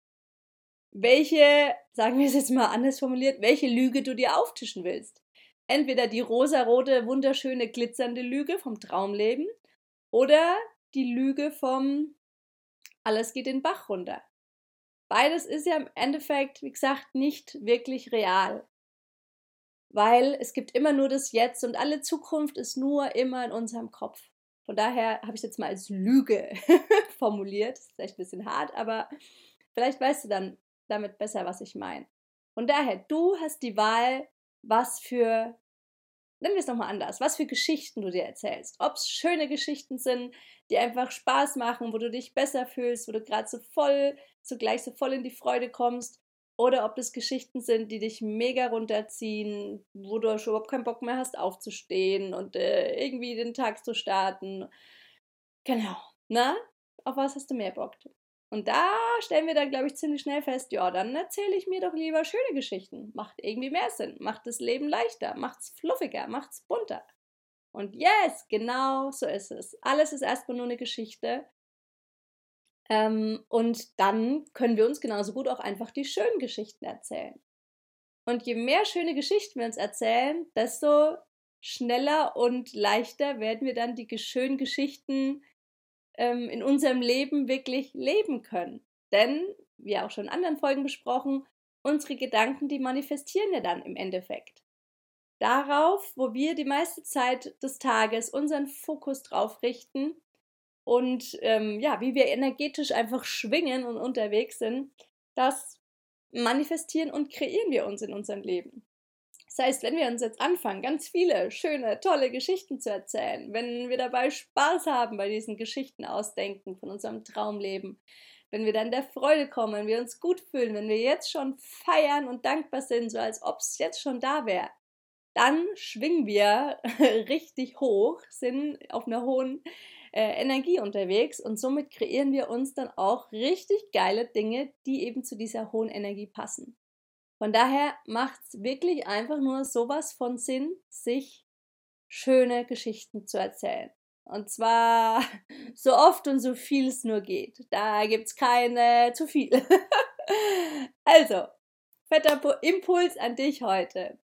Welche, 0.93 1.75
sagen 1.93 2.19
wir 2.19 2.27
es 2.27 2.35
jetzt 2.35 2.51
mal 2.51 2.67
anders 2.67 2.99
formuliert, 2.99 3.41
welche 3.41 3.67
Lüge 3.67 4.03
du 4.03 4.15
dir 4.15 4.37
auftischen 4.37 4.85
willst. 4.85 5.23
Entweder 5.67 6.07
die 6.07 6.21
rosarote, 6.21 7.07
wunderschöne, 7.07 7.69
glitzernde 7.69 8.23
Lüge 8.23 8.59
vom 8.59 8.79
Traumleben 8.79 9.49
oder 10.11 10.57
die 10.95 11.13
Lüge 11.13 11.51
vom 11.51 12.15
alles 13.05 13.33
geht 13.33 13.47
den 13.47 13.63
Bach 13.63 13.89
runter. 13.89 14.23
Beides 15.13 15.45
ist 15.45 15.67
ja 15.67 15.77
im 15.77 15.91
Endeffekt, 15.95 16.63
wie 16.63 16.73
gesagt, 16.73 17.15
nicht 17.15 17.59
wirklich 17.61 18.13
real. 18.13 18.67
Weil 19.91 20.39
es 20.41 20.55
gibt 20.55 20.75
immer 20.75 20.95
nur 20.95 21.11
das 21.11 21.33
Jetzt 21.33 21.65
und 21.65 21.77
alle 21.77 22.01
Zukunft 22.01 22.57
ist 22.57 22.79
nur 22.79 23.15
immer 23.15 23.45
in 23.45 23.53
unserem 23.53 23.91
Kopf. 23.91 24.31
Von 24.65 24.75
daher 24.75 25.21
habe 25.21 25.33
ich 25.33 25.41
es 25.41 25.43
jetzt 25.43 25.59
mal 25.59 25.67
als 25.67 25.91
Lüge 25.91 26.51
formuliert. 27.19 27.77
Das 27.77 27.85
ist 27.85 27.93
vielleicht 27.95 28.15
ein 28.15 28.23
bisschen 28.23 28.47
hart, 28.47 28.73
aber 28.75 29.11
vielleicht 29.75 30.01
weißt 30.01 30.25
du 30.25 30.29
dann 30.29 30.57
damit 30.89 31.19
besser, 31.19 31.45
was 31.45 31.61
ich 31.61 31.75
meine. 31.75 32.07
Von 32.55 32.67
daher, 32.67 33.05
du 33.07 33.37
hast 33.37 33.63
die 33.63 33.77
Wahl, 33.77 34.27
was 34.63 34.99
für 34.99 35.55
nennen 36.43 36.55
wir 36.55 36.61
es 36.61 36.67
nochmal 36.67 36.89
anders, 36.89 37.21
was 37.21 37.37
für 37.37 37.47
Geschichten 37.47 38.01
du 38.01 38.11
dir 38.11 38.25
erzählst. 38.25 38.77
Ob 38.79 38.95
es 38.95 39.09
schöne 39.09 39.47
Geschichten 39.47 39.99
sind, 39.99 40.35
die 40.71 40.79
einfach 40.79 41.11
Spaß 41.11 41.57
machen, 41.57 41.93
wo 41.93 41.99
du 41.99 42.11
dich 42.11 42.35
besser 42.35 42.67
fühlst, 42.67 43.09
wo 43.09 43.13
du 43.13 43.23
gerade 43.23 43.47
so 43.47 43.59
voll, 43.75 44.17
zugleich 44.43 44.83
so 44.83 44.93
voll 44.93 45.13
in 45.13 45.23
die 45.23 45.31
Freude 45.31 45.71
kommst. 45.71 46.21
Oder 46.57 46.85
ob 46.85 46.97
das 46.97 47.13
Geschichten 47.13 47.61
sind, 47.61 47.91
die 47.91 47.99
dich 47.99 48.21
mega 48.21 48.67
runterziehen, 48.67 49.85
wo 49.95 50.19
du 50.19 50.39
schon 50.39 50.53
überhaupt 50.53 50.71
keinen 50.71 50.85
Bock 50.85 51.03
mehr 51.03 51.17
hast, 51.17 51.39
aufzustehen 51.39 52.35
und 52.35 52.57
äh, 52.57 52.95
irgendwie 53.03 53.35
den 53.35 53.55
Tag 53.55 53.85
zu 53.85 53.95
starten. 53.95 54.69
Genau. 55.65 55.97
Na, 56.29 56.57
auf 57.05 57.17
was 57.17 57.35
hast 57.35 57.51
du 57.51 57.55
mehr 57.55 57.73
Bock? 57.73 57.97
Und 58.51 58.69
da 58.69 58.99
stellen 59.21 59.47
wir 59.47 59.55
dann, 59.55 59.71
glaube 59.71 59.87
ich, 59.87 59.97
ziemlich 59.97 60.21
schnell 60.21 60.43
fest, 60.43 60.73
ja, 60.73 60.91
dann 60.91 61.17
erzähle 61.17 61.57
ich 61.57 61.67
mir 61.69 61.81
doch 61.81 61.95
lieber 61.95 62.23
schöne 62.23 62.53
Geschichten. 62.53 63.11
Macht 63.15 63.37
irgendwie 63.39 63.71
mehr 63.71 63.89
Sinn, 63.89 64.17
macht 64.21 64.47
das 64.47 64.61
Leben 64.61 64.89
leichter, 64.89 65.35
macht 65.37 65.61
es 65.61 65.71
fluffiger, 65.71 66.29
macht 66.29 66.51
es 66.53 66.61
bunter. 66.69 67.03
Und 67.73 67.95
yes, 67.95 68.47
genau 68.51 69.11
so 69.11 69.27
ist 69.27 69.51
es. 69.53 69.79
Alles 69.81 70.13
ist 70.13 70.21
erstmal 70.21 70.59
nur 70.59 70.67
eine 70.67 70.77
Geschichte. 70.77 71.47
Ähm, 72.89 73.45
und 73.49 73.99
dann 73.99 74.45
können 74.53 74.77
wir 74.77 74.87
uns 74.87 75.01
genauso 75.01 75.33
gut 75.33 75.49
auch 75.49 75.61
einfach 75.61 75.91
die 75.91 76.05
schönen 76.05 76.39
Geschichten 76.39 76.85
erzählen. 76.85 77.41
Und 78.25 78.45
je 78.45 78.55
mehr 78.55 78.85
schöne 78.85 79.15
Geschichten 79.15 79.59
wir 79.59 79.67
uns 79.67 79.77
erzählen, 79.77 80.47
desto 80.55 81.17
schneller 81.61 82.37
und 82.37 82.73
leichter 82.73 83.41
werden 83.41 83.67
wir 83.67 83.75
dann 83.75 83.95
die 83.95 84.19
schönen 84.19 84.59
Geschichten 84.59 85.43
ähm, 86.15 86.49
in 86.49 86.63
unserem 86.63 87.01
Leben 87.01 87.49
wirklich 87.49 87.93
leben 87.95 88.43
können. 88.43 88.85
Denn, 89.13 89.45
wie 89.77 89.99
auch 89.99 90.11
schon 90.11 90.25
in 90.25 90.31
anderen 90.31 90.57
Folgen 90.57 90.83
besprochen, 90.83 91.47
unsere 91.83 92.17
Gedanken, 92.17 92.69
die 92.69 92.79
manifestieren 92.79 93.53
ja 93.53 93.61
dann 93.61 93.83
im 93.83 93.97
Endeffekt. 93.97 94.63
Darauf, 95.41 96.13
wo 96.15 96.35
wir 96.35 96.55
die 96.55 96.65
meiste 96.65 97.03
Zeit 97.03 97.57
des 97.63 97.79
Tages 97.79 98.31
unseren 98.31 98.69
Fokus 98.69 99.23
drauf 99.23 99.63
richten 99.63 100.15
und 100.85 101.39
ähm, 101.43 101.81
ja, 101.81 102.01
wie 102.01 102.15
wir 102.15 102.27
energetisch 102.27 102.93
einfach 102.93 103.25
schwingen 103.25 103.85
und 103.85 103.97
unterwegs 103.97 104.59
sind, 104.59 104.91
das 105.35 105.81
manifestieren 106.33 107.11
und 107.11 107.33
kreieren 107.33 107.71
wir 107.71 107.87
uns 107.87 108.03
in 108.03 108.13
unserem 108.13 108.43
Leben. 108.43 108.85
Das 109.47 109.67
heißt, 109.67 109.83
wenn 109.83 109.97
wir 109.97 110.07
uns 110.07 110.23
jetzt 110.23 110.41
anfangen, 110.41 110.81
ganz 110.81 111.09
viele 111.09 111.51
schöne, 111.51 112.01
tolle 112.01 112.31
Geschichten 112.31 112.81
zu 112.81 112.91
erzählen, 112.91 113.53
wenn 113.53 113.91
wir 113.91 113.99
dabei 113.99 114.31
Spaß 114.31 114.87
haben 114.87 115.19
bei 115.19 115.29
diesen 115.29 115.59
Geschichten 115.59 116.07
ausdenken 116.07 116.79
von 116.79 116.91
unserem 116.91 117.23
Traumleben, 117.23 118.01
wenn 118.51 118.65
wir 118.65 118.73
dann 118.73 118.91
der 118.91 119.03
Freude 119.03 119.49
kommen, 119.49 119.75
wenn 119.75 119.87
wir 119.87 119.99
uns 119.99 120.21
gut 120.21 120.41
fühlen, 120.41 120.75
wenn 120.75 120.89
wir 120.89 120.99
jetzt 120.99 121.31
schon 121.31 121.59
feiern 121.59 122.29
und 122.29 122.47
dankbar 122.47 122.81
sind, 122.81 123.11
so 123.11 123.19
als 123.19 123.43
ob 123.43 123.59
es 123.59 123.77
jetzt 123.79 124.01
schon 124.01 124.21
da 124.21 124.47
wäre, 124.47 124.71
dann 125.35 125.67
schwingen 125.75 126.27
wir 126.27 126.79
richtig 127.29 127.79
hoch, 127.79 128.21
sind 128.31 128.79
auf 128.91 129.07
einer 129.07 129.23
hohen 129.23 129.63
äh, 130.13 130.41
Energie 130.41 130.79
unterwegs 130.79 131.41
und 131.41 131.59
somit 131.59 131.91
kreieren 131.91 132.33
wir 132.33 132.49
uns 132.51 132.75
dann 132.75 132.91
auch 132.97 133.33
richtig 133.33 133.91
geile 133.93 134.27
Dinge, 134.27 134.73
die 134.87 135.05
eben 135.05 135.25
zu 135.25 135.37
dieser 135.37 135.73
hohen 135.73 135.89
Energie 135.89 136.27
passen. 136.27 136.77
Von 137.39 137.53
daher 137.53 137.95
macht 138.07 138.41
es 138.47 138.63
wirklich 138.63 139.07
einfach 139.07 139.39
nur 139.39 139.65
sowas 139.65 140.13
von 140.13 140.39
Sinn, 140.39 140.77
sich 140.89 141.45
schöne 142.09 142.65
Geschichten 142.67 143.27
zu 143.27 143.39
erzählen. 143.39 143.91
Und 144.25 144.51
zwar 144.51 145.25
so 145.75 145.97
oft 145.97 146.29
und 146.29 146.41
so 146.41 146.55
viel 146.55 146.89
es 146.89 147.05
nur 147.05 147.21
geht. 147.21 147.67
Da 147.71 148.07
gibt 148.07 148.29
es 148.29 148.37
keine 148.37 149.13
zu 149.15 149.27
viel. 149.27 149.51
also, 151.05 151.47
fetter 152.07 152.63
Impuls 152.63 153.17
an 153.17 153.35
dich 153.35 153.63
heute. 153.63 154.19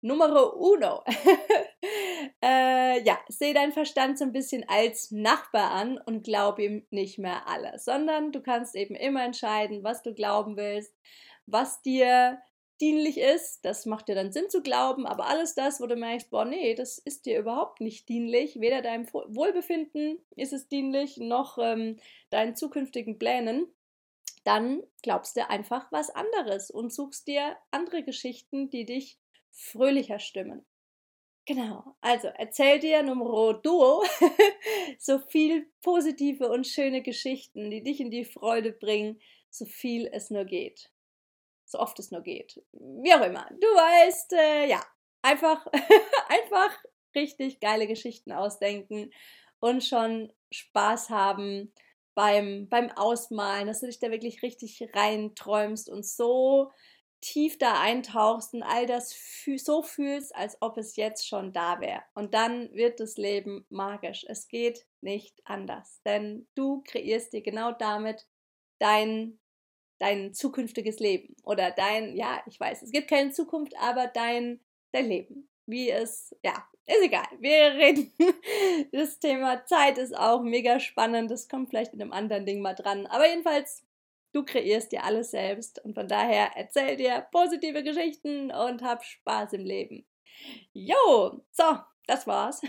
Numero 0.00 0.54
uno. 0.56 1.02
äh, 2.42 3.02
ja, 3.02 3.18
seh 3.28 3.52
deinen 3.52 3.72
Verstand 3.72 4.18
so 4.18 4.24
ein 4.24 4.32
bisschen 4.32 4.64
als 4.68 5.10
Nachbar 5.10 5.72
an 5.72 5.98
und 6.06 6.24
glaub 6.24 6.58
ihm 6.58 6.86
nicht 6.90 7.18
mehr 7.18 7.48
alles, 7.48 7.84
sondern 7.84 8.32
du 8.32 8.40
kannst 8.40 8.76
eben 8.76 8.94
immer 8.94 9.24
entscheiden, 9.24 9.82
was 9.82 10.02
du 10.02 10.14
glauben 10.14 10.56
willst, 10.56 10.94
was 11.46 11.82
dir 11.82 12.40
dienlich 12.80 13.18
ist, 13.18 13.64
das 13.64 13.86
macht 13.86 14.08
dir 14.08 14.14
dann 14.14 14.32
Sinn 14.32 14.50
zu 14.50 14.62
glauben, 14.62 15.06
aber 15.06 15.26
alles 15.26 15.54
das, 15.54 15.80
wo 15.80 15.86
du 15.86 15.96
merkst, 15.96 16.30
boah, 16.30 16.44
nee, 16.44 16.74
das 16.74 16.98
ist 16.98 17.26
dir 17.26 17.40
überhaupt 17.40 17.80
nicht 17.80 18.08
dienlich, 18.08 18.60
weder 18.60 18.82
deinem 18.82 19.12
Wohlbefinden 19.12 20.18
ist 20.36 20.52
es 20.52 20.68
dienlich, 20.68 21.16
noch 21.16 21.58
ähm, 21.58 21.98
deinen 22.30 22.54
zukünftigen 22.54 23.18
Plänen, 23.18 23.66
dann 24.44 24.82
glaubst 25.02 25.36
du 25.36 25.48
einfach 25.48 25.90
was 25.90 26.10
anderes 26.10 26.70
und 26.70 26.92
suchst 26.92 27.26
dir 27.26 27.56
andere 27.70 28.04
Geschichten, 28.04 28.70
die 28.70 28.84
dich 28.84 29.18
fröhlicher 29.58 30.18
stimmen. 30.18 30.64
Genau, 31.46 31.96
also 32.00 32.28
erzähl 32.28 32.78
dir 32.78 33.02
Numero 33.02 33.54
Duo 33.54 34.04
so 34.98 35.18
viel 35.18 35.66
positive 35.82 36.48
und 36.50 36.66
schöne 36.66 37.02
Geschichten, 37.02 37.70
die 37.70 37.82
dich 37.82 38.00
in 38.00 38.10
die 38.10 38.24
Freude 38.24 38.72
bringen, 38.72 39.20
so 39.50 39.64
viel 39.64 40.06
es 40.12 40.30
nur 40.30 40.44
geht 40.44 40.90
so 41.68 41.78
oft 41.78 41.98
es 41.98 42.10
nur 42.10 42.22
geht. 42.22 42.60
Wie 42.72 43.12
auch 43.12 43.20
immer. 43.20 43.46
Du 43.50 43.66
weißt, 43.66 44.32
äh, 44.32 44.68
ja, 44.68 44.82
einfach, 45.22 45.66
einfach 46.28 46.76
richtig 47.14 47.60
geile 47.60 47.86
Geschichten 47.86 48.32
ausdenken 48.32 49.10
und 49.60 49.84
schon 49.84 50.32
Spaß 50.50 51.10
haben 51.10 51.72
beim, 52.14 52.68
beim 52.68 52.90
Ausmalen, 52.90 53.66
dass 53.66 53.80
du 53.80 53.86
dich 53.86 53.98
da 53.98 54.10
wirklich 54.10 54.42
richtig 54.42 54.82
reinträumst 54.94 55.90
und 55.90 56.06
so 56.06 56.72
tief 57.20 57.58
da 57.58 57.80
eintauchst 57.80 58.54
und 58.54 58.62
all 58.62 58.86
das 58.86 59.12
fü 59.12 59.58
so 59.58 59.82
fühlst, 59.82 60.34
als 60.34 60.56
ob 60.60 60.78
es 60.78 60.96
jetzt 60.96 61.26
schon 61.26 61.52
da 61.52 61.80
wäre. 61.80 62.02
Und 62.14 62.34
dann 62.34 62.72
wird 62.74 63.00
das 63.00 63.16
Leben 63.16 63.66
magisch. 63.70 64.24
Es 64.28 64.48
geht 64.48 64.86
nicht 65.00 65.40
anders, 65.44 66.00
denn 66.04 66.46
du 66.54 66.82
kreierst 66.86 67.32
dir 67.32 67.42
genau 67.42 67.72
damit 67.72 68.26
dein 68.78 69.38
dein 69.98 70.32
zukünftiges 70.32 71.00
Leben 71.00 71.34
oder 71.42 71.70
dein, 71.70 72.16
ja, 72.16 72.40
ich 72.46 72.58
weiß, 72.58 72.82
es 72.82 72.92
gibt 72.92 73.08
keine 73.08 73.30
Zukunft, 73.32 73.74
aber 73.78 74.06
dein, 74.06 74.60
dein 74.92 75.08
Leben, 75.08 75.48
wie 75.66 75.90
es, 75.90 76.34
ja, 76.44 76.66
ist 76.86 77.02
egal. 77.02 77.26
Wir 77.38 77.72
reden. 77.74 78.12
Das 78.92 79.18
Thema 79.18 79.66
Zeit 79.66 79.98
ist 79.98 80.16
auch 80.16 80.42
mega 80.42 80.80
spannend. 80.80 81.30
Das 81.30 81.48
kommt 81.48 81.68
vielleicht 81.68 81.92
in 81.92 82.00
einem 82.00 82.12
anderen 82.12 82.46
Ding 82.46 82.62
mal 82.62 82.74
dran. 82.74 83.06
Aber 83.06 83.28
jedenfalls, 83.28 83.84
du 84.32 84.44
kreierst 84.44 84.92
dir 84.92 85.04
alles 85.04 85.30
selbst. 85.30 85.84
Und 85.84 85.94
von 85.94 86.08
daher 86.08 86.50
erzähl 86.54 86.96
dir 86.96 87.26
positive 87.30 87.82
Geschichten 87.82 88.50
und 88.50 88.82
hab 88.82 89.04
Spaß 89.04 89.54
im 89.54 89.64
Leben. 89.64 90.06
Jo, 90.72 91.42
so, 91.50 91.78
das 92.06 92.26
war's 92.26 92.60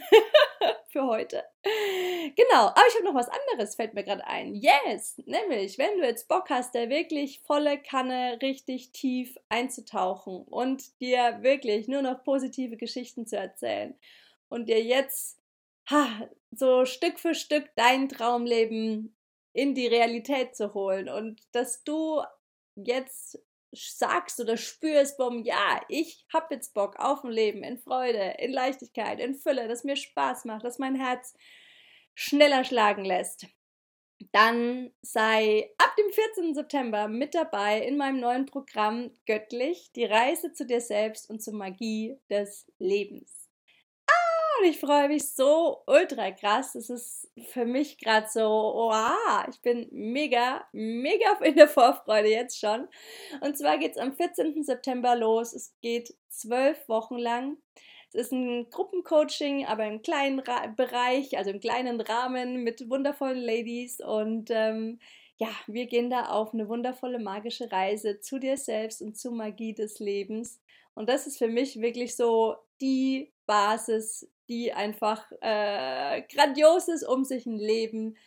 für 0.91 1.05
heute. 1.05 1.43
Genau, 1.63 2.67
aber 2.67 2.83
ich 2.87 2.95
habe 2.95 3.05
noch 3.05 3.15
was 3.15 3.29
anderes, 3.29 3.75
fällt 3.75 3.93
mir 3.93 4.03
gerade 4.03 4.25
ein. 4.25 4.55
Yes, 4.55 5.17
nämlich, 5.25 5.77
wenn 5.77 5.97
du 5.97 6.05
jetzt 6.05 6.27
Bock 6.27 6.49
hast, 6.49 6.75
da 6.75 6.89
wirklich 6.89 7.41
volle 7.41 7.79
Kanne 7.81 8.39
richtig 8.41 8.91
tief 8.91 9.37
einzutauchen 9.49 10.43
und 10.43 10.99
dir 10.99 11.39
wirklich 11.41 11.87
nur 11.87 12.01
noch 12.01 12.23
positive 12.23 12.75
Geschichten 12.75 13.27
zu 13.27 13.37
erzählen 13.37 13.97
und 14.49 14.67
dir 14.67 14.83
jetzt 14.83 15.39
ha, 15.89 16.29
so 16.51 16.85
Stück 16.85 17.19
für 17.19 17.35
Stück 17.35 17.69
dein 17.75 18.09
Traumleben 18.09 19.15
in 19.53 19.75
die 19.75 19.87
Realität 19.87 20.55
zu 20.55 20.73
holen 20.73 21.09
und 21.09 21.41
dass 21.51 21.83
du 21.83 22.21
jetzt 22.75 23.39
sagst 23.71 24.39
oder 24.39 24.57
spürst, 24.57 25.17
bumm, 25.17 25.43
ja, 25.43 25.81
ich 25.89 26.25
habe 26.33 26.55
jetzt 26.55 26.73
Bock 26.73 26.95
auf 26.97 27.23
ein 27.23 27.31
Leben 27.31 27.63
in 27.63 27.77
Freude, 27.77 28.35
in 28.39 28.51
Leichtigkeit, 28.51 29.19
in 29.19 29.35
Fülle, 29.35 29.67
das 29.67 29.83
mir 29.83 29.95
Spaß 29.95 30.45
macht, 30.45 30.65
das 30.65 30.79
mein 30.79 30.95
Herz 30.95 31.35
schneller 32.15 32.63
schlagen 32.63 33.05
lässt, 33.05 33.45
dann 34.31 34.91
sei 35.01 35.71
ab 35.77 35.95
dem 35.97 36.11
14. 36.11 36.53
September 36.53 37.07
mit 37.07 37.35
dabei 37.35 37.81
in 37.81 37.97
meinem 37.97 38.19
neuen 38.19 38.45
Programm 38.45 39.11
Göttlich, 39.25 39.91
die 39.95 40.05
Reise 40.05 40.51
zu 40.51 40.65
dir 40.65 40.81
selbst 40.81 41.29
und 41.29 41.41
zur 41.41 41.53
Magie 41.53 42.19
des 42.29 42.69
Lebens 42.79 43.38
und 44.59 44.65
ich 44.67 44.79
freue 44.79 45.07
mich 45.07 45.31
so 45.33 45.83
ultra 45.87 46.31
krass. 46.31 46.75
Es 46.75 46.89
ist 46.89 47.29
für 47.47 47.65
mich 47.65 47.97
gerade 47.97 48.27
so, 48.29 48.41
wow, 48.41 49.45
ich 49.49 49.61
bin 49.61 49.87
mega, 49.91 50.65
mega 50.71 51.37
in 51.43 51.55
der 51.55 51.67
Vorfreude 51.67 52.29
jetzt 52.29 52.59
schon. 52.59 52.87
Und 53.41 53.57
zwar 53.57 53.77
geht 53.77 53.91
es 53.91 53.97
am 53.97 54.13
14. 54.13 54.63
September 54.63 55.15
los. 55.15 55.53
Es 55.53 55.73
geht 55.81 56.13
zwölf 56.29 56.87
Wochen 56.87 57.17
lang. 57.17 57.57
Es 58.11 58.21
ist 58.21 58.31
ein 58.31 58.69
Gruppencoaching, 58.69 59.65
aber 59.67 59.85
im 59.85 60.01
kleinen 60.01 60.39
Ra 60.39 60.67
Bereich, 60.67 61.37
also 61.37 61.51
im 61.51 61.59
kleinen 61.59 62.01
Rahmen 62.01 62.63
mit 62.63 62.89
wundervollen 62.89 63.37
Ladies. 63.37 63.99
Und 63.99 64.49
ähm, 64.51 64.99
ja, 65.37 65.49
wir 65.67 65.85
gehen 65.85 66.09
da 66.09 66.29
auf 66.29 66.53
eine 66.53 66.67
wundervolle 66.67 67.19
magische 67.19 67.71
Reise 67.71 68.19
zu 68.19 68.39
dir 68.39 68.57
selbst 68.57 69.01
und 69.01 69.17
zur 69.17 69.31
Magie 69.31 69.73
des 69.73 69.99
Lebens. 69.99 70.59
Und 70.95 71.07
das 71.07 71.27
ist 71.27 71.37
für 71.37 71.47
mich 71.47 71.79
wirklich 71.79 72.15
so 72.15 72.57
die 72.81 73.31
Basis, 73.45 74.27
die 74.49 74.73
einfach 74.73 75.31
äh, 75.41 76.23
grandios 76.23 76.87
ist, 76.87 77.03
um 77.03 77.23
sich 77.23 77.45
ein 77.45 77.57
Leben 77.57 78.17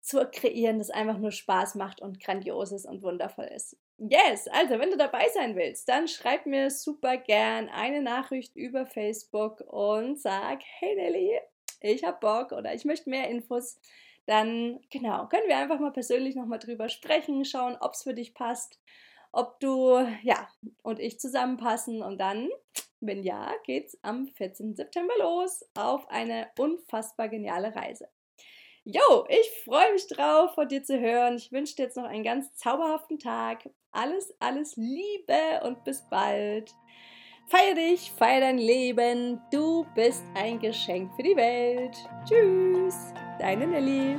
zu 0.00 0.26
kreieren, 0.30 0.78
das 0.78 0.90
einfach 0.90 1.18
nur 1.18 1.32
Spaß 1.32 1.74
macht 1.76 2.00
und 2.00 2.20
grandios 2.20 2.72
ist 2.72 2.86
und 2.86 3.02
wundervoll 3.02 3.46
ist. 3.46 3.76
Yes, 3.96 4.48
also 4.48 4.78
wenn 4.78 4.90
du 4.90 4.96
dabei 4.96 5.28
sein 5.32 5.56
willst, 5.56 5.88
dann 5.88 6.08
schreib 6.08 6.46
mir 6.46 6.70
super 6.70 7.16
gern 7.16 7.68
eine 7.68 8.02
Nachricht 8.02 8.54
über 8.54 8.86
Facebook 8.86 9.60
und 9.60 10.20
sag, 10.20 10.60
hey 10.78 10.94
Nelly, 10.96 11.38
ich 11.80 12.04
hab 12.04 12.20
Bock 12.20 12.52
oder 12.52 12.74
ich 12.74 12.84
möchte 12.84 13.08
mehr 13.08 13.28
Infos. 13.28 13.78
Dann 14.26 14.80
genau, 14.90 15.26
können 15.28 15.48
wir 15.48 15.56
einfach 15.56 15.80
mal 15.80 15.92
persönlich 15.92 16.34
nochmal 16.34 16.58
drüber 16.58 16.88
sprechen, 16.88 17.44
schauen, 17.44 17.76
ob 17.80 17.92
es 17.92 18.02
für 18.02 18.14
dich 18.14 18.34
passt, 18.34 18.80
ob 19.32 19.60
du, 19.60 19.98
ja, 20.22 20.48
und 20.82 20.98
ich 20.98 21.20
zusammenpassen 21.20 22.02
und 22.02 22.18
dann 22.18 22.48
wenn 23.06 23.22
ja, 23.22 23.52
geht's 23.64 23.98
am 24.02 24.28
14. 24.28 24.76
September 24.76 25.14
los 25.18 25.64
auf 25.74 26.08
eine 26.08 26.48
unfassbar 26.58 27.28
geniale 27.28 27.74
Reise. 27.74 28.08
Jo, 28.84 29.24
ich 29.28 29.50
freue 29.64 29.92
mich 29.92 30.06
drauf, 30.08 30.54
von 30.54 30.68
dir 30.68 30.84
zu 30.84 31.00
hören. 31.00 31.36
Ich 31.36 31.50
wünsche 31.52 31.74
dir 31.74 31.84
jetzt 31.84 31.96
noch 31.96 32.04
einen 32.04 32.22
ganz 32.22 32.54
zauberhaften 32.56 33.18
Tag. 33.18 33.70
Alles, 33.92 34.34
alles 34.40 34.76
Liebe 34.76 35.62
und 35.64 35.84
bis 35.84 36.02
bald. 36.10 36.70
Feier 37.48 37.74
dich, 37.74 38.10
feier 38.12 38.40
dein 38.40 38.58
Leben. 38.58 39.40
Du 39.50 39.86
bist 39.94 40.22
ein 40.34 40.58
Geschenk 40.58 41.14
für 41.16 41.22
die 41.22 41.36
Welt. 41.36 41.96
Tschüss, 42.26 43.14
deine 43.38 43.66
Nelly. 43.66 44.16